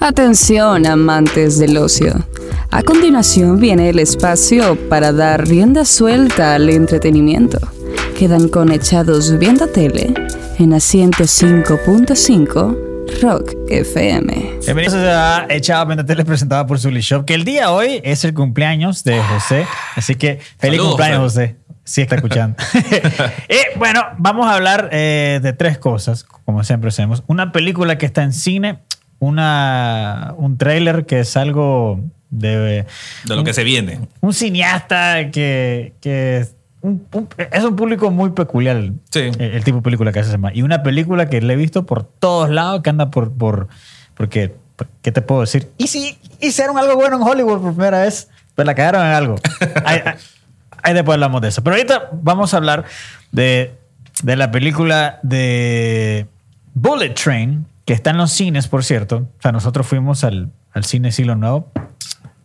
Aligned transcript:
Atención, 0.00 0.86
amantes 0.86 1.58
del 1.58 1.76
ocio. 1.76 2.14
A 2.70 2.82
continuación 2.82 3.58
viene 3.58 3.88
el 3.88 3.98
espacio 3.98 4.76
para 4.88 5.12
dar 5.12 5.46
rienda 5.48 5.84
suelta 5.84 6.54
al 6.54 6.70
entretenimiento. 6.70 7.58
Quedan 8.16 8.48
conectados 8.48 9.36
viendo 9.38 9.66
tele 9.66 10.14
en 10.58 10.72
asiento 10.72 11.24
5.5 11.24 13.20
Rock 13.22 13.54
FM. 13.68 14.58
Bienvenidos 14.64 14.94
a 14.94 15.46
Echado 15.48 15.86
Viendo 15.86 16.04
Tele 16.04 16.24
presentada 16.24 16.64
por 16.64 16.78
Zully 16.78 17.00
Shop, 17.00 17.24
que 17.24 17.34
el 17.34 17.44
día 17.44 17.72
hoy 17.72 18.00
es 18.04 18.24
el 18.24 18.34
cumpleaños 18.34 19.02
de 19.02 19.20
José. 19.20 19.66
Así 19.96 20.14
que 20.14 20.38
feliz 20.58 20.76
Saludos, 20.76 20.86
cumpleaños, 20.90 21.20
José. 21.20 21.56
José. 21.58 21.68
Sí, 21.82 22.02
está 22.02 22.16
escuchando. 22.16 22.56
y 23.48 23.78
bueno, 23.78 24.02
vamos 24.18 24.46
a 24.46 24.54
hablar 24.54 24.90
eh, 24.92 25.40
de 25.42 25.52
tres 25.54 25.78
cosas, 25.78 26.22
como 26.22 26.62
siempre 26.62 26.88
hacemos. 26.88 27.24
Una 27.26 27.50
película 27.50 27.98
que 27.98 28.06
está 28.06 28.22
en 28.22 28.32
cine, 28.32 28.80
una, 29.20 30.34
un 30.36 30.56
tráiler 30.56 31.06
que 31.06 31.20
es 31.20 31.36
algo 31.36 32.00
de... 32.30 32.86
De 33.24 33.36
lo 33.36 33.44
que 33.44 33.52
se 33.54 33.64
viene. 33.64 34.00
Un 34.20 34.32
cineasta 34.32 35.30
que, 35.30 35.94
que 36.00 36.38
es, 36.38 36.54
un, 36.82 37.06
un- 37.12 37.28
es 37.50 37.64
un 37.64 37.76
público 37.76 38.10
muy 38.10 38.30
peculiar, 38.30 38.90
Sí. 39.10 39.20
el, 39.20 39.40
el 39.40 39.64
tipo 39.64 39.78
de 39.78 39.82
película 39.82 40.12
que 40.12 40.20
hace 40.20 40.28
ese 40.30 40.38
man. 40.38 40.52
Y 40.54 40.62
una 40.62 40.82
película 40.82 41.28
que 41.28 41.40
le 41.40 41.54
he 41.54 41.56
visto 41.56 41.86
por 41.86 42.04
todos 42.04 42.50
lados, 42.50 42.82
que 42.82 42.90
anda 42.90 43.10
por... 43.10 43.32
por 43.32 43.68
porque, 44.14 44.54
¿qué 45.02 45.12
te 45.12 45.22
puedo 45.22 45.42
decir? 45.42 45.70
Y 45.78 45.86
si 45.86 46.18
hicieron 46.40 46.76
algo 46.78 46.96
bueno 46.96 47.16
en 47.16 47.22
Hollywood 47.22 47.60
por 47.60 47.72
primera 47.74 48.00
vez, 48.02 48.28
pues 48.54 48.66
la 48.66 48.74
cagaron 48.74 49.02
en 49.06 49.12
algo. 49.12 49.36
Ahí, 49.84 50.00
ahí- 50.04 50.14
ahí 50.82 50.94
después 50.94 51.14
hablamos 51.14 51.40
de 51.40 51.48
eso. 51.48 51.62
Pero 51.62 51.76
ahorita 51.76 52.10
vamos 52.12 52.52
a 52.52 52.56
hablar 52.56 52.84
de, 53.32 53.72
de 54.22 54.36
la 54.36 54.50
película 54.50 55.18
de 55.22 56.26
Bullet 56.74 57.10
Train, 57.14 57.64
que 57.88 57.94
está 57.94 58.10
en 58.10 58.18
los 58.18 58.30
cines, 58.32 58.68
por 58.68 58.84
cierto. 58.84 59.16
O 59.38 59.40
sea, 59.40 59.50
nosotros 59.50 59.86
fuimos 59.86 60.22
al, 60.22 60.52
al 60.74 60.84
cine 60.84 61.10
Silo 61.10 61.36
Nuevo. 61.36 61.72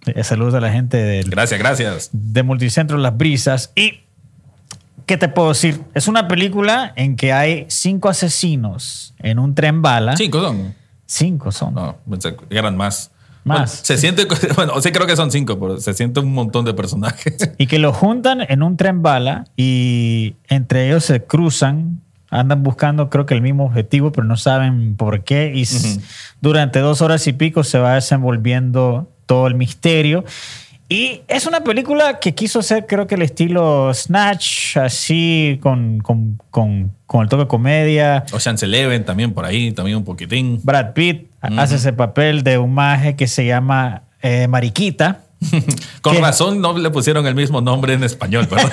Eh, 0.05 0.23
Saludos 0.23 0.53
a 0.53 0.61
la 0.61 0.71
gente 0.71 0.95
del, 0.95 1.29
Gracias, 1.29 1.59
gracias. 1.59 2.09
de 2.13 2.43
Multicentro 2.43 2.97
Las 2.97 3.17
Brisas. 3.17 3.73
Y, 3.75 4.03
¿qué 5.05 5.17
te 5.17 5.27
puedo 5.27 5.49
decir? 5.49 5.81
Es 5.95 6.07
una 6.07 6.29
película 6.29 6.93
en 6.95 7.17
que 7.17 7.33
hay 7.33 7.65
cinco 7.67 8.07
asesinos 8.07 9.15
en 9.19 9.37
un 9.37 9.53
tren 9.53 9.81
bala. 9.81 10.15
Cinco 10.15 10.39
son. 10.39 10.75
Cinco 11.05 11.51
son. 11.51 11.73
No, 11.73 11.97
eran 12.49 12.77
más. 12.77 13.11
Más. 13.43 13.57
Bueno, 13.57 13.67
se 13.67 13.97
siente, 13.97 14.25
bueno, 14.55 14.79
sí 14.79 14.93
creo 14.93 15.07
que 15.07 15.17
son 15.17 15.29
cinco, 15.29 15.59
pero 15.59 15.77
se 15.77 15.93
siente 15.93 16.21
un 16.21 16.33
montón 16.33 16.63
de 16.63 16.73
personajes. 16.73 17.51
Y 17.57 17.67
que 17.67 17.79
lo 17.79 17.91
juntan 17.91 18.45
en 18.47 18.63
un 18.63 18.77
tren 18.77 19.01
bala 19.01 19.43
y 19.57 20.35
entre 20.47 20.87
ellos 20.87 21.03
se 21.03 21.21
cruzan, 21.25 21.99
andan 22.39 22.63
buscando 22.63 23.09
creo 23.09 23.25
que 23.25 23.33
el 23.33 23.41
mismo 23.41 23.65
objetivo, 23.65 24.11
pero 24.11 24.25
no 24.25 24.37
saben 24.37 24.95
por 24.95 25.23
qué. 25.23 25.51
Y 25.53 25.61
s- 25.63 25.99
durante 26.41 26.79
dos 26.79 27.01
horas 27.01 27.25
y 27.27 27.33
pico 27.33 27.63
se 27.63 27.77
va 27.79 27.95
desenvolviendo 27.95 29.07
todo 29.25 29.47
el 29.47 29.55
misterio. 29.55 30.23
Y 30.89 31.21
es 31.27 31.47
una 31.47 31.61
película 31.63 32.19
que 32.19 32.35
quiso 32.35 32.61
ser 32.61 32.85
creo 32.85 33.07
que 33.07 33.15
el 33.15 33.21
estilo 33.23 33.91
Snatch, 33.93 34.77
así 34.77 35.57
con, 35.61 35.99
con, 35.99 36.39
con, 36.51 36.91
con 37.07 37.23
el 37.23 37.29
toque 37.29 37.43
de 37.43 37.47
comedia. 37.47 38.25
Ocean's 38.31 38.61
Eleven 38.63 39.03
también 39.05 39.33
por 39.33 39.45
ahí, 39.45 39.71
también 39.71 39.97
un 39.97 40.03
poquitín. 40.03 40.59
Brad 40.63 40.93
Pitt 40.93 41.27
hace 41.41 41.75
ese 41.75 41.93
papel 41.93 42.43
de 42.43 42.57
un 42.57 42.73
maje 42.73 43.15
que 43.15 43.27
se 43.27 43.45
llama 43.45 44.03
eh, 44.21 44.47
Mariquita. 44.47 45.21
Con 46.01 46.15
¿Qué? 46.15 46.21
razón 46.21 46.61
no 46.61 46.77
le 46.77 46.89
pusieron 46.89 47.25
el 47.27 47.35
mismo 47.35 47.61
nombre 47.61 47.93
en 47.93 48.03
español, 48.03 48.47
¿verdad? 48.49 48.71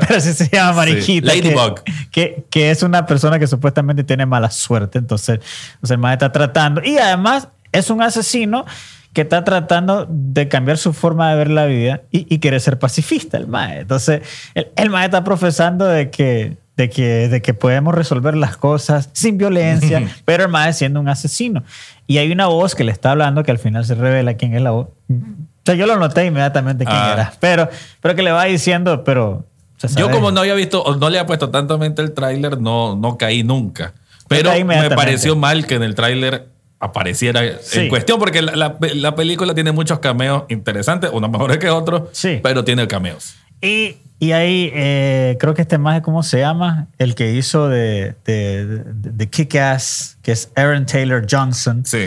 pero 0.08 0.20
sí 0.20 0.32
se 0.32 0.48
llama 0.48 0.74
Mariquita. 0.74 1.32
Sí, 1.32 1.42
Ladybug. 1.42 1.82
Que, 1.82 1.92
que, 2.10 2.44
que 2.50 2.70
es 2.70 2.82
una 2.82 3.06
persona 3.06 3.38
que 3.38 3.46
supuestamente 3.46 4.04
tiene 4.04 4.26
mala 4.26 4.50
suerte. 4.50 4.98
Entonces, 4.98 5.40
entonces 5.74 5.90
el 5.90 5.98
maestro 5.98 6.26
está 6.26 6.38
tratando. 6.38 6.82
Y 6.84 6.98
además 6.98 7.48
es 7.72 7.90
un 7.90 8.02
asesino 8.02 8.64
que 9.12 9.22
está 9.22 9.42
tratando 9.44 10.06
de 10.08 10.48
cambiar 10.48 10.78
su 10.78 10.92
forma 10.92 11.30
de 11.30 11.36
ver 11.36 11.50
la 11.50 11.66
vida 11.66 12.02
y, 12.10 12.32
y 12.32 12.38
quiere 12.38 12.60
ser 12.60 12.78
pacifista, 12.78 13.36
el 13.36 13.48
maestro. 13.48 13.82
Entonces, 13.82 14.22
el, 14.54 14.68
el 14.76 14.90
maestro 14.90 15.18
está 15.18 15.24
profesando 15.24 15.86
de 15.86 16.10
que, 16.10 16.56
de, 16.76 16.90
que, 16.90 17.28
de 17.28 17.42
que 17.42 17.54
podemos 17.54 17.94
resolver 17.94 18.36
las 18.36 18.56
cosas 18.56 19.10
sin 19.12 19.36
violencia, 19.36 20.08
pero 20.24 20.44
el 20.44 20.50
maestro 20.50 20.78
siendo 20.78 21.00
un 21.00 21.08
asesino. 21.08 21.64
Y 22.06 22.18
hay 22.18 22.30
una 22.30 22.46
voz 22.46 22.74
que 22.74 22.84
le 22.84 22.92
está 22.92 23.10
hablando 23.10 23.42
que 23.42 23.50
al 23.50 23.58
final 23.58 23.84
se 23.84 23.94
revela 23.96 24.34
quién 24.34 24.54
es 24.54 24.62
la 24.62 24.70
voz. 24.70 24.88
Sea, 25.68 25.74
yo 25.76 25.86
lo 25.86 25.96
noté 25.98 26.24
inmediatamente 26.26 26.84
quién 26.84 26.96
Ah. 26.96 27.12
era. 27.14 27.32
Pero, 27.40 27.68
pero 28.00 28.14
que 28.14 28.22
le 28.22 28.32
va 28.32 28.44
diciendo, 28.44 29.04
pero... 29.04 29.44
Yo 29.96 30.10
como 30.10 30.32
no 30.32 30.40
había 30.40 30.54
visto, 30.54 30.82
o 30.82 30.96
no 30.96 31.08
le 31.08 31.18
había 31.18 31.26
puesto 31.26 31.50
tanto 31.50 31.78
mente 31.78 32.02
el 32.02 32.12
tráiler, 32.12 32.60
no, 32.60 32.96
no 32.96 33.16
caí 33.16 33.44
nunca. 33.44 33.92
Pero 34.26 34.50
caí 34.50 34.64
me 34.64 34.90
pareció 34.90 35.36
mal 35.36 35.66
que 35.66 35.74
en 35.76 35.82
el 35.84 35.94
tráiler 35.94 36.48
apareciera 36.80 37.42
Sí. 37.60 37.80
en 37.80 37.88
cuestión, 37.88 38.18
porque 38.18 38.42
la, 38.42 38.56
la- 38.56 38.76
la 38.94 39.14
película 39.14 39.54
tiene 39.54 39.70
muchos 39.72 39.98
cameos 40.00 40.44
interesantes, 40.48 41.10
unos 41.12 41.30
mejores 41.30 41.58
que 41.58 41.70
otros, 41.70 42.08
Sí. 42.12 42.40
pero 42.42 42.64
tiene 42.64 42.86
cameos. 42.88 43.34
Y, 43.60 43.96
y 44.18 44.32
ahí 44.32 44.70
eh, 44.74 45.36
creo 45.38 45.54
que 45.54 45.62
este 45.62 45.78
más, 45.78 46.00
¿cómo 46.02 46.22
se 46.24 46.40
llama? 46.40 46.88
El 46.98 47.14
que 47.14 47.32
hizo 47.32 47.68
de, 47.68 48.14
de, 48.24 48.66
de, 48.66 48.82
de 49.12 49.28
Kick-Ass, 49.30 50.18
que 50.22 50.32
es 50.32 50.50
Aaron 50.56 50.86
Taylor 50.86 51.24
Johnson. 51.30 51.84
Sí. 51.84 52.06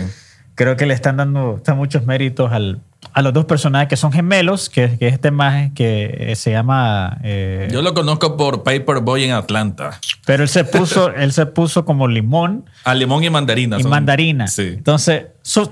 Creo 0.55 0.75
que 0.75 0.85
le 0.85 0.93
están 0.93 1.17
dando 1.17 1.55
están 1.57 1.77
muchos 1.77 2.05
méritos 2.05 2.51
al, 2.51 2.79
a 3.13 3.21
los 3.21 3.33
dos 3.33 3.45
personajes 3.45 3.87
que 3.89 3.97
son 3.97 4.11
gemelos, 4.11 4.69
que, 4.69 4.97
que 4.97 5.07
es 5.07 5.13
este 5.13 5.31
más 5.31 5.71
que 5.73 6.31
eh, 6.31 6.35
se 6.35 6.51
llama... 6.51 7.17
eh, 7.23 7.67
Yo 7.71 7.81
lo 7.81 7.93
conozco 7.93 8.37
por 8.37 8.63
Paperboy 8.63 9.23
en 9.25 9.31
Atlanta. 9.31 9.99
pero 10.25 10.43
él 10.43 10.49
se 10.49 10.63
puso, 10.63 11.11
él 11.15 11.31
se 11.33 11.45
puso 11.45 11.83
como 11.85 12.07
limón 12.07 12.65
A 12.83 12.93
limón 12.93 13.23
y 13.23 13.29
mandarina. 13.29 13.77
y 13.77 13.81
son- 13.81 13.89
mandarina. 13.91 14.47
Sí. 14.47 14.73
Entonces, 14.77 15.25
son, 15.41 15.69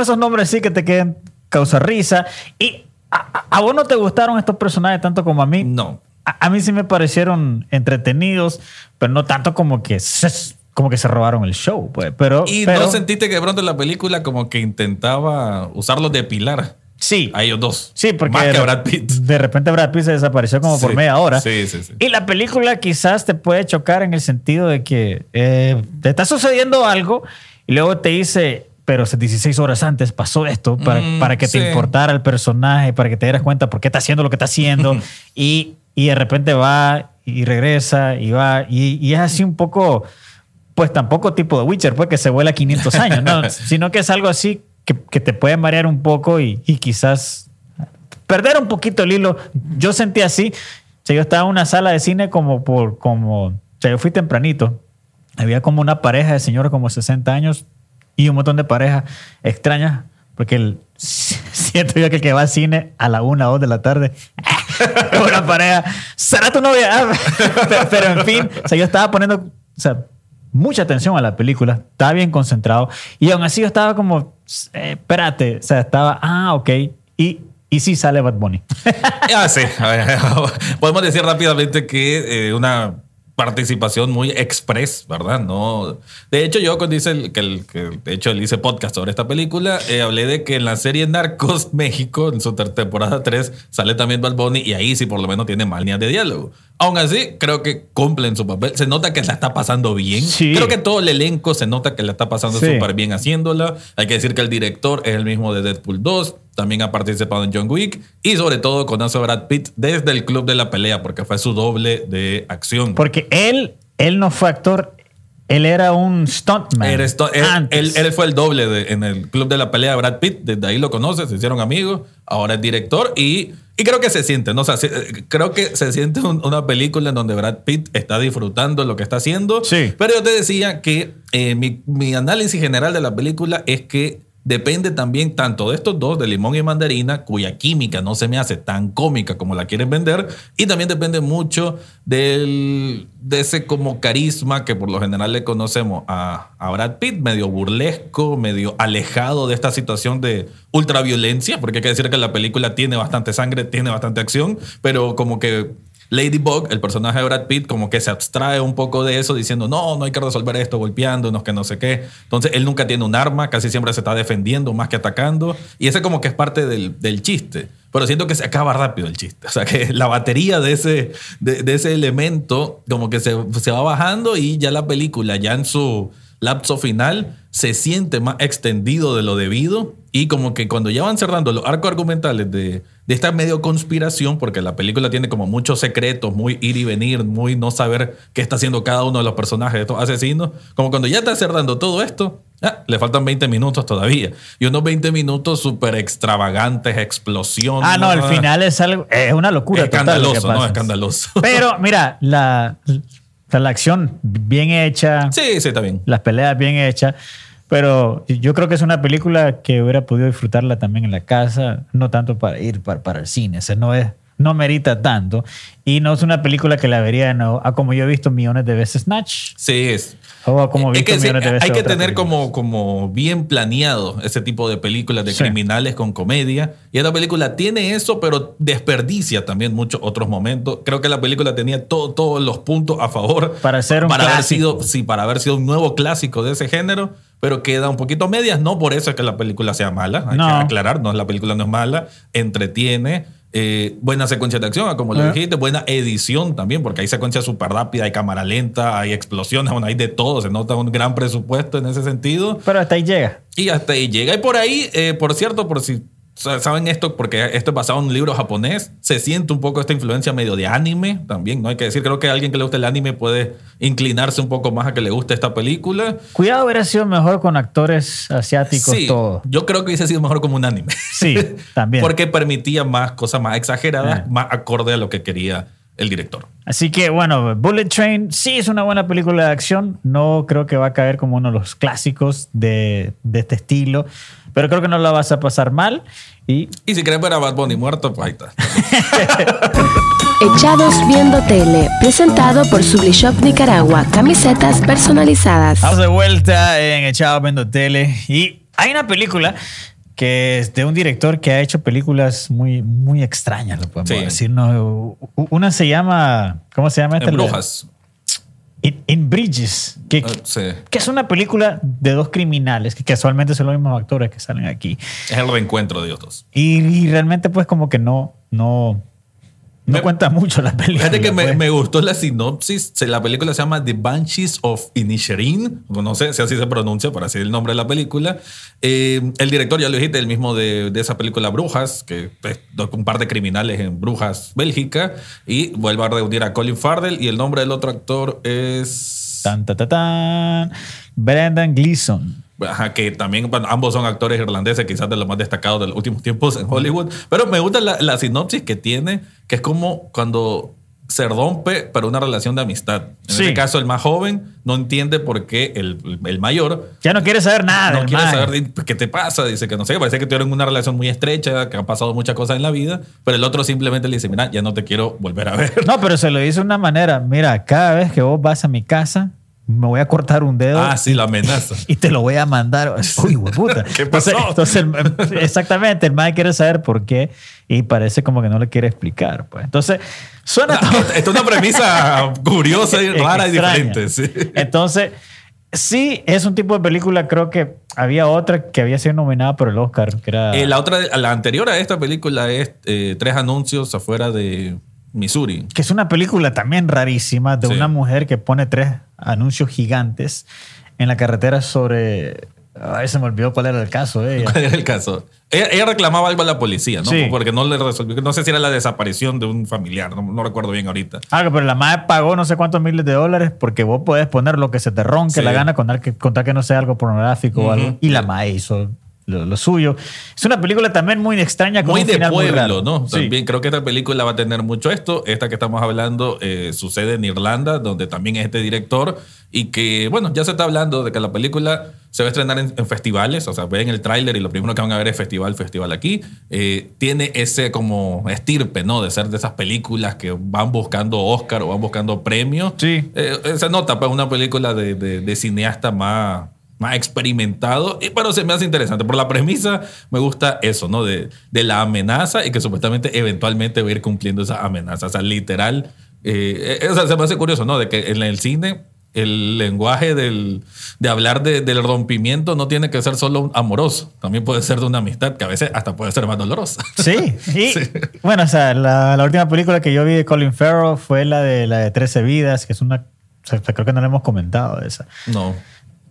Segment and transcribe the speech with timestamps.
[0.00, 1.16] esos nombres sí que te quedan
[1.48, 2.26] causa risa.
[2.58, 5.62] Y a, a- a vos no te gustaron estos personajes tanto como a mí.
[5.64, 6.00] No.
[6.24, 8.60] A, a mí sí me parecieron entretenidos,
[8.98, 10.28] pero no tanto como que se,
[10.74, 11.90] como que se robaron el show.
[11.92, 12.12] Pues.
[12.16, 16.24] Pero, Y pero no sentiste que de pronto la película como que intentaba usarlos de
[16.24, 17.30] pilar sí.
[17.34, 17.92] a ellos dos.
[17.94, 19.10] Sí, porque Más de, que a Brad Pitt.
[19.12, 20.96] de repente Brad Pitt se desapareció como por Sí.
[20.96, 21.40] media hora.
[21.40, 21.92] Sí, sí, sí.
[21.98, 26.24] Y la película quizás te puede chocar en el sentido de que eh, te está
[26.24, 27.22] sucediendo algo
[27.66, 31.60] y luego te dice, pero 16 horas antes pasó esto para, Mm, para que te
[31.60, 31.66] sí.
[31.68, 34.44] importara el personaje, para que te dieras cuenta por qué está haciendo lo que está
[34.46, 34.96] haciendo.
[35.34, 38.66] y, y de repente va y regresa y va.
[38.68, 40.04] Y, y es así un poco,
[40.74, 43.48] pues tampoco tipo de Witcher, pues que se vuela 500 años, ¿no?
[43.50, 47.50] sino que es algo así que, que te puede marear un poco y, y quizás
[48.26, 49.36] perder un poquito el hilo.
[49.78, 50.52] Yo sentí así.
[50.52, 53.98] O sea, yo estaba en una sala de cine como por, como, o sea, yo
[53.98, 54.80] fui tempranito.
[55.36, 57.66] Había como una pareja de señores como 60 años
[58.16, 59.04] y un montón de parejas
[59.42, 63.52] extrañas, porque el, siento yo que el que va al cine a la una o
[63.52, 64.12] dos de la tarde,
[65.28, 65.84] una pareja,
[66.16, 66.88] ¿será tu novia?
[66.92, 67.12] Ah,
[67.68, 70.06] pero, pero en fin, o sea, yo estaba poniendo, o sea,
[70.54, 72.88] mucha atención a la película, estaba bien concentrado
[73.18, 74.34] y aún así yo estaba como,
[74.72, 76.70] eh, espérate, o sea, estaba, ah, ok,
[77.16, 78.62] y, y sí sale Bad Bunny.
[79.34, 79.62] Ah, sí.
[80.80, 83.03] Podemos decir rápidamente que eh, una
[83.36, 85.40] participación muy express, ¿verdad?
[85.40, 85.98] No.
[86.30, 89.10] De hecho, yo cuando hice el, que, el- que de hecho él hice podcast sobre
[89.10, 93.52] esta película, eh, hablé de que en la serie Narcos México, en su temporada 3,
[93.70, 96.52] sale también Bad Bunny y ahí sí por lo menos tiene líneas de diálogo.
[96.78, 98.72] Aún así, creo que cumplen su papel.
[98.76, 100.22] Se nota que la está pasando bien.
[100.22, 100.54] Sí.
[100.54, 102.66] Creo que todo el elenco se nota que la está pasando Sí.
[102.66, 103.76] súper bien haciéndola.
[103.96, 106.36] Hay que decir que el director es el mismo de Deadpool 2.
[106.54, 108.00] También ha participado en John Wick.
[108.22, 111.38] Y sobre todo conoce a Brad Pitt desde el club de la pelea porque fue
[111.38, 112.94] su doble de acción.
[112.94, 114.96] Porque él, él no fue actor
[115.46, 116.88] él era un stuntman.
[116.88, 117.78] Él, esto- él- antes.
[117.96, 120.38] él- él fue el doble de- en el club de la pelea de Brad Pitt.
[120.42, 122.00] Desde ahí lo conoce, se hicieron amigos.
[122.24, 124.62] Ahora es director y, y creo que se siente, ¿no?
[124.62, 128.18] O sea, eh, creo que se siente un- una película en donde Brad Pitt está
[128.18, 129.62] disfrutando lo que está haciendo.
[129.64, 129.92] Sí.
[129.98, 134.20] Pero yo te decía que eh, mi, mi análisis general de la película es que
[134.44, 138.38] depende también tanto de estos dos, de limón y mandarina, cuya química no se me
[138.38, 144.00] hace tan cómica como la quieren vender, y también depende mucho del, de ese como
[144.00, 149.46] carisma que por lo general le conocemos a, a Brad Pitt, medio burlesco, medio alejado
[149.48, 153.64] de esta situación de ultraviolencia, porque hay que decir que la película tiene bastante sangre,
[153.64, 155.72] tiene bastante acción, pero como que
[156.16, 159.68] Ladybug, el personaje de Brad Pitt, como que se abstrae un poco de eso diciendo,
[159.68, 162.04] no, no hay que resolver esto golpeándonos, que no sé qué.
[162.24, 165.56] Entonces, él nunca tiene un arma, casi siempre se está defendiendo más que atacando.
[165.78, 167.68] Y ese como que es parte del, del chiste.
[167.94, 169.46] Pero siento que se acaba rápido el chiste.
[169.46, 173.82] O sea, que la batería de ese, de, ese elemento como que se, se va
[173.82, 179.22] bajando y ya la película, ya en su lapso final, se siente más extendido de
[179.22, 179.94] lo debido.
[180.16, 184.38] Y como que cuando ya van cerrando los arcos argumentales de, de esta medio conspiración,
[184.38, 188.40] porque la película tiene como muchos secretos, muy ir y venir, muy no saber qué
[188.40, 191.78] está haciendo cada uno de los personajes de estos asesinos, como cuando ya está cerrando
[191.78, 194.30] todo esto, ah, le faltan 20 minutos todavía.
[194.60, 197.80] Y unos 20 minutos súper extravagantes, explosión.
[197.82, 199.08] Ah, no, al final es algo.
[199.10, 199.90] Es una locura.
[199.90, 200.64] total lo Escandaloso, ¿no?
[200.64, 201.30] Escandaloso.
[201.42, 202.76] Pero mira, la,
[203.50, 206.02] la, la acción bien hecha, Sí, sí, está bien.
[206.06, 207.16] las peleas bien hechas.
[207.68, 211.84] Pero yo creo que es una película que hubiera podido disfrutarla también en la casa,
[211.92, 213.58] no tanto para ir para, para el cine.
[213.58, 214.08] O sea, no es.
[214.36, 215.44] No merita tanto.
[215.84, 218.64] Y no es una película que la vería nuevo, a como yo he visto millones
[218.64, 219.52] de veces Snatch.
[219.56, 220.16] Sí, es.
[220.44, 222.14] O a como he Es visto que sí, millones de veces hay que tener películas.
[222.16, 225.38] como, como bien planeado ese tipo de películas de Sí.
[225.44, 226.74] criminales con comedia.
[226.90, 230.80] Y esta película tiene eso, pero desperdicia también muchos otros momentos.
[230.84, 234.24] Creo que la película tenía todo- todos los puntos a favor Para ser un para
[234.24, 234.58] haber clásico.
[234.78, 237.14] sido Sí, para haber sido un nuevo clásico de ese género,
[237.44, 238.58] pero queda un poquito medias.
[238.58, 240.24] No por eso es que la película sea mala.
[240.28, 240.46] Hay No.
[240.46, 242.08] que aclarar, no, la película no es mala.
[242.32, 243.26] Entretiene.
[243.56, 245.30] eh, buena secuencia de acción, como lo Ah.
[245.30, 249.86] dijiste, buena edición también, porque hay secuencia súper rápida, hay cámara lenta, hay explosiones, bueno,
[249.86, 252.58] hay de todo, se nota un gran presupuesto en ese sentido.
[252.64, 253.42] Pero hasta ahí llega.
[253.54, 254.34] Y hasta ahí llega.
[254.34, 256.02] Y por ahí, eh, por cierto, por si
[256.34, 259.92] saben esto, porque esto es basado en un libro japonés, se siente un poco esta
[259.92, 261.68] influencia medio de anime también, ¿no?
[261.68, 264.72] Hay que decir, creo que alguien que le guste el anime puede inclinarse un poco
[264.72, 266.16] más a que le guste esta película.
[266.32, 269.42] Cuidado, hubiera sido mejor con actores asiáticos, Sí, todo.
[269.44, 270.92] yo creo que hubiese sido mejor como un anime.
[271.12, 271.36] Sí,
[271.74, 272.02] también.
[272.02, 276.46] Porque permitía más cosas más exageradas, más acorde a lo que quería el director.
[276.66, 279.98] Así que bueno, Bullet Train sí es una buena película de acción.
[280.02, 284.06] No creo que va a caer como uno de los clásicos de, de este estilo,
[284.52, 286.02] pero creo que no la vas a pasar mal.
[286.46, 288.52] Y Y si querés ver a Bad Bunny muerto, pues ahí está.
[290.56, 295.78] Echados Viendo Tele, presentado por Sublishop Nicaragua, camisetas personalizadas.
[295.78, 298.14] estamos de vuelta en Echado Viendo Tele.
[298.28, 299.54] Y hay una película
[300.14, 304.24] que es de un director que ha hecho películas muy, muy extrañas, lo podemos Sí.
[304.24, 304.50] decir.
[304.50, 305.16] ¿no?
[305.50, 307.30] Una se llama, ¿cómo se llama esta?
[307.30, 307.88] En Brujas.
[308.82, 310.60] In, In Bridges, que, Eh, sí.
[310.90, 314.66] que es una película de dos criminales que casualmente son los mismos actores que salen
[314.66, 314.98] aquí.
[315.30, 316.46] Es el reencuentro de ellos dos.
[316.52, 319.02] Y, y realmente pues como que no, no,
[319.86, 320.98] no Me- cuenta mucho la película.
[321.00, 321.56] Fíjate que me, pues.
[321.56, 322.92] me gustó la sinopsis.
[323.06, 325.84] La película se llama The Banshees of Inisherin.
[325.88, 328.38] No sé si así se pronuncia, para decir el nombre de la película.
[328.80, 332.60] Eh, el director, ya lo dijiste, el mismo de, de esa película Brujas, que es
[332.92, 335.14] un par de criminales en Brujas, Bélgica.
[335.46, 337.20] Y vuelve a reunir a Colin Farrell.
[337.20, 339.40] Y el nombre del otro actor es.
[339.42, 340.72] Tan, ta, ta, tan.
[341.16, 342.43] Brendan Gleeson.
[342.66, 345.96] Ajá, que también bueno, ambos son actores irlandeses, quizás de los más destacados de los
[345.96, 347.12] últimos tiempos en Hollywood.
[347.28, 350.74] Pero me gusta la, la sinopsis que tiene, que es como cuando
[351.06, 353.02] se rompe, pero una relación de amistad.
[353.28, 353.42] En Sí.
[353.42, 357.42] este caso, el más joven no entiende por qué el, el mayor Ya no quiere
[357.42, 358.00] saber nada.
[358.00, 359.44] no quiere saber qué te pasa.
[359.44, 362.34] Dice que no sé, parece que tuvieron una relación muy estrecha, que han pasado muchas
[362.34, 365.18] cosas en la vida, pero el otro simplemente le dice, mira, ya no te quiero
[365.20, 365.86] volver a ver.
[365.86, 367.20] No, pero se lo hizo de una manera.
[367.20, 369.30] Mira, cada vez que vos vas a mi casa,
[369.66, 370.78] me voy a cortar un dedo.
[370.80, 371.74] ah, sí, la amenaza.
[371.86, 372.96] Y te lo voy a mandar.
[373.24, 373.84] Uy, hueputa.
[373.96, 374.30] ¿Qué pasó?
[374.48, 377.30] Entonces, entonces, el- exactamente, el mae quiere saber por qué
[377.66, 379.48] y parece como que no le quiere explicar.
[379.48, 379.64] Pues.
[379.64, 380.00] Entonces,
[380.44, 380.98] suena todo.
[381.00, 384.08] Esta es una premisa curiosa y rara y diferente.
[384.10, 384.30] sí.
[384.54, 385.12] Entonces,
[385.72, 387.26] sí, es un tipo de película.
[387.26, 390.54] Creo que había otra que había sido nominada por el Oscar, que era.
[390.54, 394.76] Eh, la otra, la anterior a esta película es eh, tres anuncios afuera de
[395.14, 395.66] Missouri.
[395.74, 397.72] que es una película también rarísima de Sí.
[397.74, 400.46] una mujer que pone tres anuncios gigantes
[400.98, 404.44] en la carretera sobre Ay, se me olvidó cuál era el caso de ella.
[404.52, 405.24] ¿Cuál era el caso?
[405.48, 407.06] Ella, ella reclamaba algo a la policía, ¿no?
[407.08, 407.28] Sí.
[407.30, 408.16] Porque no le resolvió.
[408.20, 411.20] No sé si era la desaparición de un familiar, no, no recuerdo bien ahorita.
[411.30, 414.58] Ah, pero la madre pagó no sé cuántos miles de dólares porque vos podés poner
[414.58, 415.42] lo que se te ronque Sí.
[415.42, 417.72] la gana con tal que, con tal que no sea algo pornográfico o Ujú.
[417.72, 417.98] algo.
[418.00, 418.90] Y la madre hizo
[419.26, 419.96] lo, lo suyo.
[420.36, 422.82] Es una película también muy extraña con Muy un de final muy pueblo, raro.
[422.82, 423.06] ¿no?
[423.08, 423.20] Sí.
[423.20, 425.24] También creo que esta película va a tener mucho esto.
[425.26, 429.18] Esta que estamos hablando eh, sucede en Irlanda, donde también es este director.
[429.50, 432.58] Y que, bueno, ya se está hablando de que la película se va a estrenar
[432.58, 433.46] en, en festivales.
[433.48, 435.92] O sea, ven el tráiler y lo primero que van a ver es festival, festival
[435.92, 436.20] aquí.
[436.50, 439.00] Eh, tiene ese como estirpe, ¿no?
[439.00, 442.74] De ser de esas películas que van buscando Oscar o van buscando premios.
[442.78, 443.10] Sí.
[443.14, 447.98] Eh, eh, se nota, pues, una película de, de- de cineasta más, más experimentado.
[448.02, 449.04] Y, pero se me hace interesante.
[449.04, 451.04] Por la premisa, me gusta eso, ¿no?
[451.04, 455.06] De, de la amenaza y que supuestamente eventualmente va a ir cumpliendo esa amenaza.
[455.06, 455.90] O sea, literal.
[456.22, 457.78] eh, eh, o sea, se me hace curioso, ¿no?
[457.78, 460.64] De que en el cine el lenguaje del,
[460.98, 464.12] de hablar de- del rompimiento no tiene que ser solo amoroso.
[464.20, 466.82] También puede ser de una amistad que a veces hasta puede ser más dolorosa.
[466.96, 467.72] Sí, y
[468.22, 471.42] bueno, o sea, la, la última película que yo vi de Colin Farrell fue la
[471.42, 473.06] de la de 13 vidas, que es una,
[473.44, 475.54] o sea, creo que no le hemos comentado esa, No.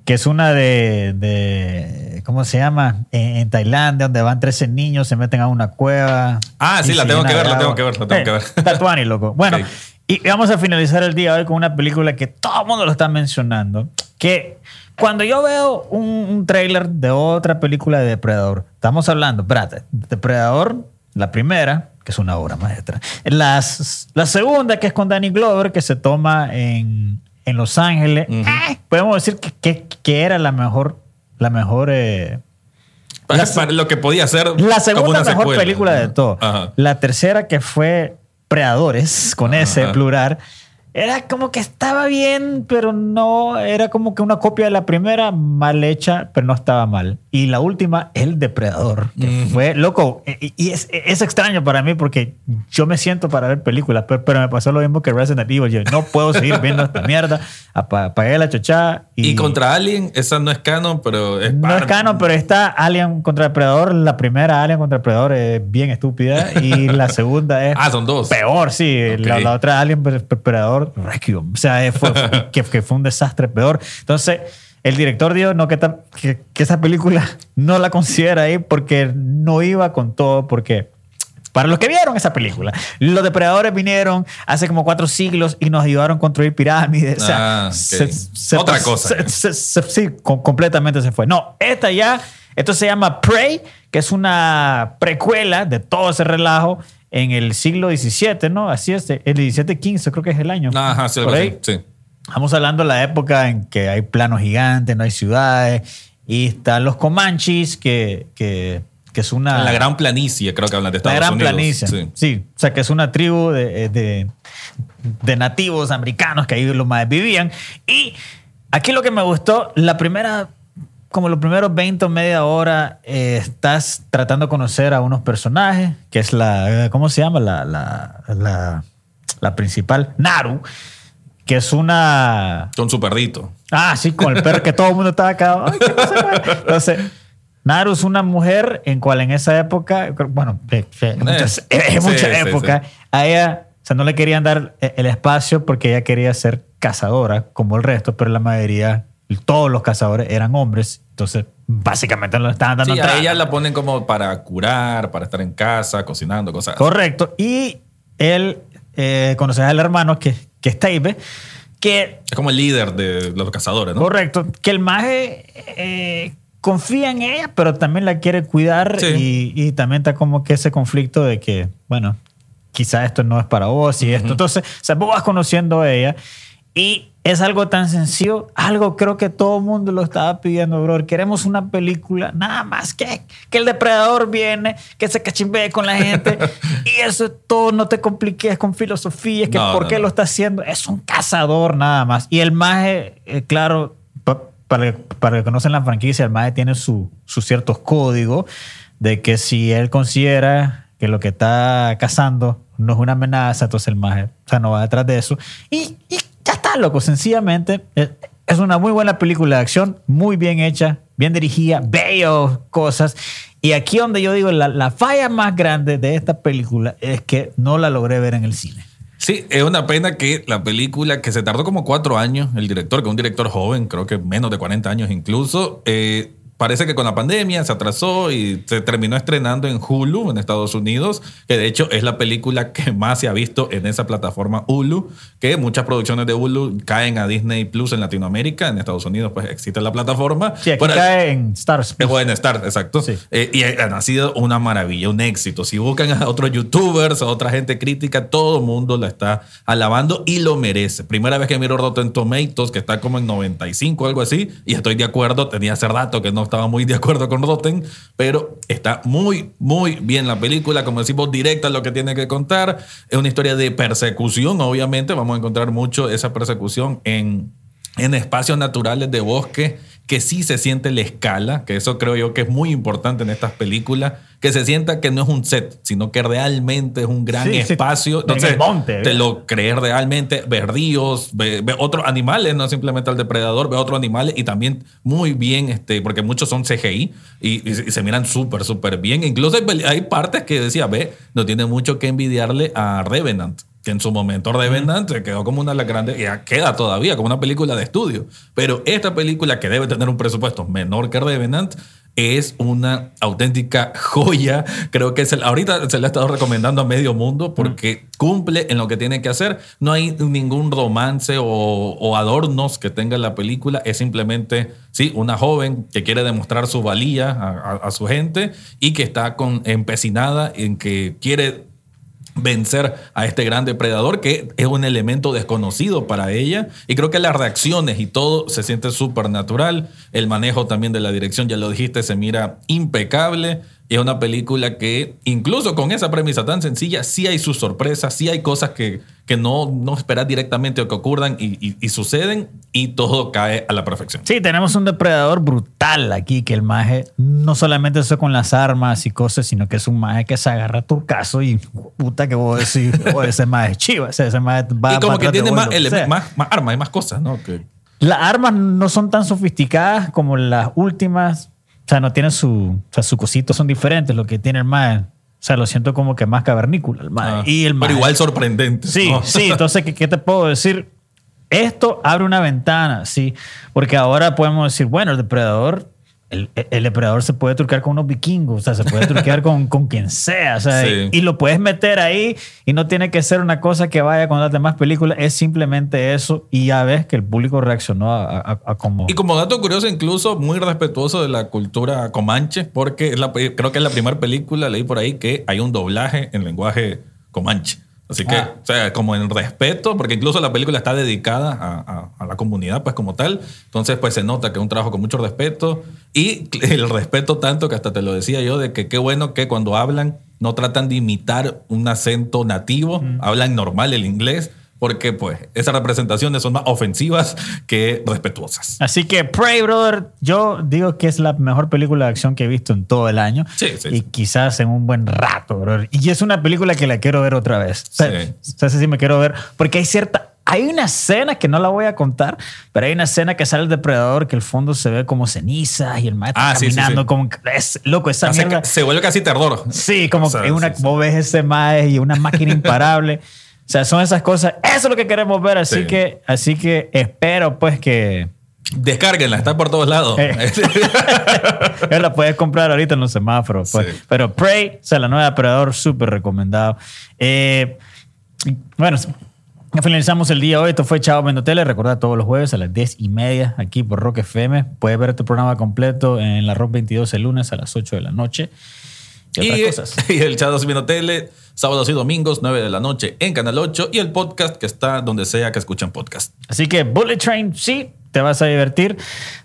[0.05, 3.05] Que es una de, de ¿cómo se llama?
[3.11, 6.39] En, en Tailandia, donde van 13 niños, se meten a una cueva.
[6.59, 8.43] Ah, sí, la tengo que ver, la tengo que ver, la tengo Eh, que ver.
[8.63, 9.33] Tatuani, loco.
[9.37, 9.59] Bueno,
[10.07, 12.91] y vamos a finalizar el día hoy con una película que todo el mundo lo
[12.91, 14.57] está mencionando, que
[14.99, 20.87] cuando yo veo un, un tráiler de otra película de Depredador, estamos hablando, espérate, Depredador,
[21.13, 25.71] la primera, que es una obra maestra, Las, la segunda, que es con Danny Glover,
[25.71, 28.43] que se toma en, en Los Ángeles, eh,
[28.89, 30.97] podemos decir que, que- que era la mejor,
[31.39, 31.89] la mejor...
[31.91, 32.39] eh,
[33.27, 34.59] Para, La- para lo que podía ser.
[34.61, 35.59] la segunda mejor secuela.
[35.59, 36.37] película de todo.
[36.41, 36.71] Ajá.
[36.75, 40.37] La tercera que fue Predadores, con ese plural,
[40.93, 45.31] era como que estaba bien, pero no, era como que una copia de la primera,
[45.31, 47.17] mal hecha, pero no estaba mal.
[47.31, 50.23] Y la última, El Depredador, que fue loco.
[50.39, 52.35] Y, y es, es extraño para mí porque
[52.69, 55.71] yo me siento para ver películas, pero, pero me pasó lo mismo que Resident Evil.
[55.71, 57.41] Yo no puedo seguir viendo esta mierda.
[57.73, 59.05] Apa- Apagué la chochada.
[59.15, 62.67] Y, Y, contra Alien, esa no es canon, pero es no es canon, pero está
[62.67, 63.95] Alien contra Depredador.
[63.95, 68.29] La primera Alien contra Depredador es bien estúpida y la segunda es Ah, son dos.
[68.29, 68.99] peor, sí.
[69.19, 69.25] Ok.
[69.25, 71.53] La, la otra Alien Depredador Requiem.
[71.53, 72.11] O sea, es- fue,
[72.51, 73.79] que, que fue un desastre peor.
[73.99, 74.41] Entonces,
[74.83, 77.23] el director dijo no, que, ta- que, que esa película
[77.55, 80.91] no la considera ahí porque no iba con todo, porque...
[81.51, 85.83] Para los que vieron esa película, los depredadores vinieron hace como cuatro siglos y nos
[85.83, 87.21] ayudaron a construir pirámides.
[87.21, 87.73] O sea, Ah, ok.
[87.73, 89.15] se- se- Otra cosa.
[89.29, 91.27] se- sí, com- completamente se fue.
[91.27, 92.19] No, esta ya,
[92.55, 93.61] esto se llama Prey,
[93.91, 96.79] que es una precuela de todo ese relajo
[97.15, 98.69] en el siglo XVII, ¿no?
[98.69, 100.71] Así es, el XVII-15 creo que es el año.
[100.73, 101.57] Ajá, sí, Por ahí.
[101.61, 101.79] sí.
[102.27, 106.83] Estamos hablando de la época en que hay planos gigantes, no hay ciudades, y están
[106.85, 109.63] los Comanches, que, que, que es una...
[109.63, 111.51] La gran planicie, creo que hablan de La Estados gran Unidos.
[111.53, 111.87] planicie.
[111.87, 112.09] Sí.
[112.13, 112.43] Sí.
[112.55, 114.27] o sea que es una tribu de, de-
[115.21, 117.51] de nativos americanos que ahí los más vivían.
[117.85, 118.13] Y
[118.71, 120.47] aquí lo que me gustó, la primera,
[121.13, 125.91] como los primeros 20 o media hora, eh, estás tratando de conocer a unos personajes,
[126.09, 127.39] que es la, ¿cómo se llama?
[127.39, 128.83] La, la, la,
[129.39, 130.61] la principal, Naru,
[131.45, 132.71] que es una...
[132.75, 133.51] Con su perrito.
[133.71, 135.65] Ah, sí, con el perro que todo el mundo estaba acá.
[136.61, 136.99] Entonces,
[137.63, 142.09] Naru es una mujer en cual en esa época, bueno, en muchas, Eh, en sí,
[142.09, 146.33] mucha sí, a ella, o sea, no le querían dar el espacio porque ella quería
[146.33, 149.05] ser cazadora como el resto, pero la mayoría,
[149.39, 151.01] todos los cazadores eran hombres.
[151.11, 155.41] Entonces, básicamente le estaban dando Sí, a ella la ponen como para curar, para estar
[155.41, 156.75] en casa, cocinando, cosas.
[156.75, 157.35] Correcto.
[157.37, 157.77] Y
[158.17, 158.59] él,
[158.95, 161.17] eh, conoces al hermano que, que es Taibe,
[161.79, 164.01] que Es como el líder de los cazadores, ¿no?
[164.01, 164.47] Correcto.
[164.61, 165.45] Que el maje
[165.77, 169.53] eh, confía en ella, pero también la quiere cuidar Sí.
[169.55, 172.15] y, y también está como que ese conflicto de que, bueno,
[172.71, 174.29] quizá esto no es para vos y esto.
[174.29, 176.15] Entonces, o sea, vos vas conociendo a ella
[176.73, 181.05] y es algo tan sencillo, algo creo que todo el mundo lo estaba pidiendo, bro.
[181.07, 185.95] Queremos una película, nada más que, que el depredador viene, que se cachimbee con la
[185.95, 186.37] gente
[186.85, 190.01] y eso todo no te compliques con filosofía, que No, por no, qué no.
[190.01, 190.63] lo está haciendo.
[190.63, 192.27] Es un cazador nada más.
[192.29, 196.75] Y el maje, eh, claro, pa- para, para que conocen la franquicia, el maje tiene
[196.75, 198.45] su- sus ciertos códigos
[198.99, 203.87] de que si él considera que lo que está cazando no es una amenaza, entonces
[203.87, 205.37] el maje, o sea, no va detrás de eso.
[205.69, 206.17] Y, y
[206.73, 207.01] está, loco.
[207.01, 208.09] Sencillamente, eh,
[208.47, 213.15] es una muy buena película de acción, muy bien hecha, bien dirigida, bello cosas.
[213.61, 217.53] Y aquí donde yo digo, la, la falla más grande de esta película es que
[217.55, 218.83] no la logré ver en el cine.
[219.17, 223.01] Sí, es una pena que la película, que se tardó como cuatro años, el director,
[223.01, 226.95] que es un director joven, creo que menos de 40 años incluso, eh, parece que
[226.95, 231.57] con la pandemia se atrasó y se terminó estrenando en Hulu en Estados Unidos, que
[231.57, 235.57] de hecho es la película que más se ha visto en esa plataforma Hulu, que
[235.57, 239.81] muchas producciones de Hulu caen a Disney Plus en Latinoamérica, en Estados Unidos pues existe
[239.81, 240.53] la plataforma.
[240.61, 241.95] Sí, aquí Bueno, cae en Stars.
[241.97, 243.01] es buena Star, exacto.
[243.01, 243.17] Sí.
[243.31, 245.63] Eh, y ha sido una maravilla, un éxito.
[245.65, 250.23] Si buscan a otros youtubers, a otra gente crítica, todo el mundo la está alabando
[250.25, 251.03] y lo merece.
[251.03, 254.75] Primera vez que miro Rotten Tomatoes, que está como en 95 o algo así, y
[254.75, 255.49] estoy de acuerdo.
[255.49, 257.83] Tenía hace rato que no estaba muy de acuerdo con Rotten,
[258.15, 260.85] pero está muy, muy bien la película.
[260.85, 262.85] Como decimos, directa lo que tiene que contar.
[263.09, 265.13] Es una historia de persecución, obviamente.
[265.13, 267.53] Vamos a encontrar mucho esa persecución en
[267.97, 272.33] en espacios naturales de bosque que sí se siente la escala, que eso creo yo
[272.33, 275.79] que es muy importante en estas películas, que se sienta que no es un set,
[275.83, 278.17] sino que realmente es un gran Sí, sí, espacio.
[278.17, 279.13] en Entonces, el monte, te ¿eh?
[279.13, 283.97] lo crees realmente, ver ríos, ve, ve otros animales, no simplemente al depredador, ve otros
[283.97, 288.97] animales y también muy bien, este, porque muchos son CGI y, se miran súper, súper
[288.97, 289.23] bien.
[289.23, 293.91] Incluso hay, hay partes que decía, ve, no tiene mucho que envidiarle a Revenant que
[293.91, 297.25] en su momento Revenant se quedó como una de las grandes, y queda todavía como
[297.27, 298.25] una película de estudio.
[298.53, 301.75] Pero esta película, que debe tener un presupuesto menor que Revenant,
[302.15, 304.63] es una auténtica joya.
[304.91, 308.67] Creo que es el, ahorita se le ha estado recomendando a medio mundo porque cumple
[308.69, 309.57] en lo que tiene que hacer.
[309.79, 313.81] No hay ningún romance o, o adornos que tenga la película.
[313.83, 318.51] Es simplemente, sí, una joven que quiere demostrar su valía a, a- a su gente
[318.79, 321.65] y que está con, empecinada en que quiere
[322.35, 326.69] vencer a este gran depredador que es un elemento desconocido para ella.
[326.87, 330.99] Y creo que las reacciones y todo se siente súper natural el manejo también de
[330.99, 336.09] la dirección ya lo dijiste se mira impecable es una película que incluso con esa
[336.09, 340.27] premisa tan sencilla sí hay sus sorpresas sí hay cosas que, que no, no esperas
[340.27, 344.41] directamente o que ocurran y, y- y suceden y todo cae a la perfección Sí,
[344.41, 349.11] tenemos un depredador brutal aquí, que el maje no solamente eso con las armas y
[349.11, 351.57] cosas, sino que es un maje que se agarra a tu caso y
[351.97, 355.17] puta que vos decís, "Oh, ese maje es chiva, ese, ese maje va y como
[355.19, 356.07] que tiene vos, más, lo que eleme- sea".
[356.07, 357.37] más, más armas y más cosas ¿no?
[357.43, 357.65] que,
[357.99, 361.49] Las armas no son tan sofisticadas como las últimas.
[361.85, 362.79] O sea, no tienen su.
[362.79, 364.15] O sea, sus cositos son diferentes.
[364.15, 364.99] Lo que tiene el maje.
[364.99, 365.05] O
[365.45, 367.31] sea, lo siento como que más cavernícola el maje.
[367.35, 369.21] ah, y el pero maje- igual sorprendente Sí, ¿no?
[369.23, 369.51] sí.
[369.51, 370.89] Entonces, ¿qué, qué te puedo decir?
[371.49, 373.33] Esto abre una ventana, sí.
[373.73, 375.91] Porque ahora podemos decir, bueno, el depredador,
[376.33, 379.67] el, el depredador se puede truquear con unos vikingos, o sea, se puede truquear con,
[379.73, 381.09] con quien sea, o sea, Sí.
[381.11, 384.27] y, y lo puedes meter ahí y no tiene que ser una cosa que vaya
[384.27, 388.37] con las demás películas, es simplemente eso y ya ves que el público reaccionó a,
[388.39, 389.05] a- a como...
[389.07, 393.71] Y como dato curioso, incluso muy respetuoso de la cultura comanche, porque es la- creo
[393.71, 397.79] que es la primera película, leí por ahí, que hay un doblaje en lenguaje comanche.
[398.09, 398.55] Así que, Ah.
[398.61, 402.35] o sea, como en respeto, porque incluso la película está dedicada a, a- a la
[402.35, 403.39] comunidad, pues como tal.
[403.65, 405.83] Entonces, pues se nota que es un trabajo con mucho respeto.
[406.13, 409.47] Y el respeto tanto que hasta te lo decía yo, de que qué bueno que
[409.47, 414.51] cuando hablan no tratan de imitar un acento nativo, hablan normal el inglés,
[414.83, 418.75] porque pues esas representaciones son más ofensivas que respetuosas.
[418.81, 422.47] Así que Prey, brother, yo digo que es la mejor película de acción que he
[422.49, 423.45] visto en todo el año.
[423.55, 424.07] Sí, sí, Y sí.
[424.11, 425.87] quizás en un buen rato, brother.
[425.89, 427.83] Y es una película que la quiero ver otra vez.
[427.83, 428.33] O sea, Sí.
[428.55, 429.33] o sea, sí, sí me quiero ver.
[429.55, 430.31] Porque hay cierta...
[430.43, 432.35] Hay una escena que no la voy a contar,
[432.73, 435.97] pero hay una escena que sale el depredador que el fondo se ve como ceniza
[436.01, 437.07] y el maestro Ah, sí, sí, caminando sí.
[437.07, 437.29] como...
[437.55, 438.61] Es, loco, esa mierda...
[438.65, 439.63] se vuelve casi terror.
[439.71, 440.83] Sí, como O sea, que una, sí, sí.
[440.83, 443.21] vos ves ese mae y una máquina imparable.
[443.65, 444.55] O sea, son esas cosas.
[444.63, 445.57] Eso es lo que queremos ver.
[445.57, 445.87] Así, Sí.
[445.87, 448.29] que, así que espero pues que...
[448.75, 450.17] Descárguenla, está por todos lados.
[450.19, 450.35] Eh.
[451.99, 453.71] La puedes comprar ahorita en los semáforos.
[453.71, 453.87] pues.
[453.87, 454.01] Sí.
[454.09, 456.77] Pero Prey, o sea, la nueva Depredador, súper recomendado.
[457.19, 457.77] Eh,
[458.77, 458.97] bueno,
[459.81, 460.69] finalizamos el día hoy.
[460.71, 461.63] Esto fue Chao Vendo Tele.
[461.63, 464.65] Recordad todos los jueves a las 10 y media aquí por Rock FM.
[464.79, 468.01] Puedes ver este programa completo en la Rock 22 el lunes a las 8 de
[468.01, 468.49] la noche.
[469.35, 469.95] Y, Y, otras cosas.
[470.09, 473.89] y el Chado Vino Tele, sábados y domingos, 9 de la noche en Canal 8
[473.91, 476.33] y el podcast que está donde sea que escuchen podcast.
[476.47, 478.97] Así que Bullet Train, sí, te vas a divertir.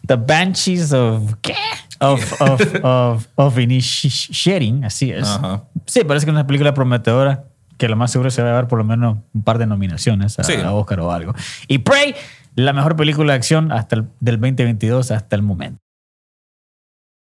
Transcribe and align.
The 0.07 0.17
Banshees 0.17 0.93
of... 0.93 1.35
¿Qué? 1.43 1.55
Of, 2.01 2.41
of, 2.41 2.61
of, 2.85 3.27
of 3.35 3.59
Initiating, 3.59 4.85
así 4.85 5.11
es. 5.11 5.27
Ajá. 5.29 5.65
Sí, 5.87 6.05
parece 6.05 6.27
que 6.27 6.31
es 6.31 6.35
una 6.35 6.47
película 6.47 6.75
prometedora 6.75 7.45
que 7.77 7.89
lo 7.89 7.97
más 7.97 8.11
seguro 8.11 8.31
se 8.31 8.43
va 8.43 8.49
a 8.49 8.51
llevar 8.53 8.69
por 8.69 8.79
lo 8.79 8.85
menos 8.85 9.19
un 9.33 9.43
par 9.43 9.59
de 9.59 9.67
nominaciones 9.67 10.39
a, 10.39 10.45
Sí. 10.45 10.55
a 10.55 10.73
Oscar 10.73 11.01
o 11.01 11.13
algo. 11.13 11.35
Y 11.69 11.79
Prey, 11.79 12.15
la 12.57 12.73
mejor 12.73 12.97
película 12.97 13.33
de 13.33 13.37
acción 13.37 13.71
hasta 13.73 13.97
el, 13.97 14.07
del 14.21 14.41
2022 14.41 15.11
hasta 15.13 15.37
el 15.37 15.43
momento. 15.43 15.81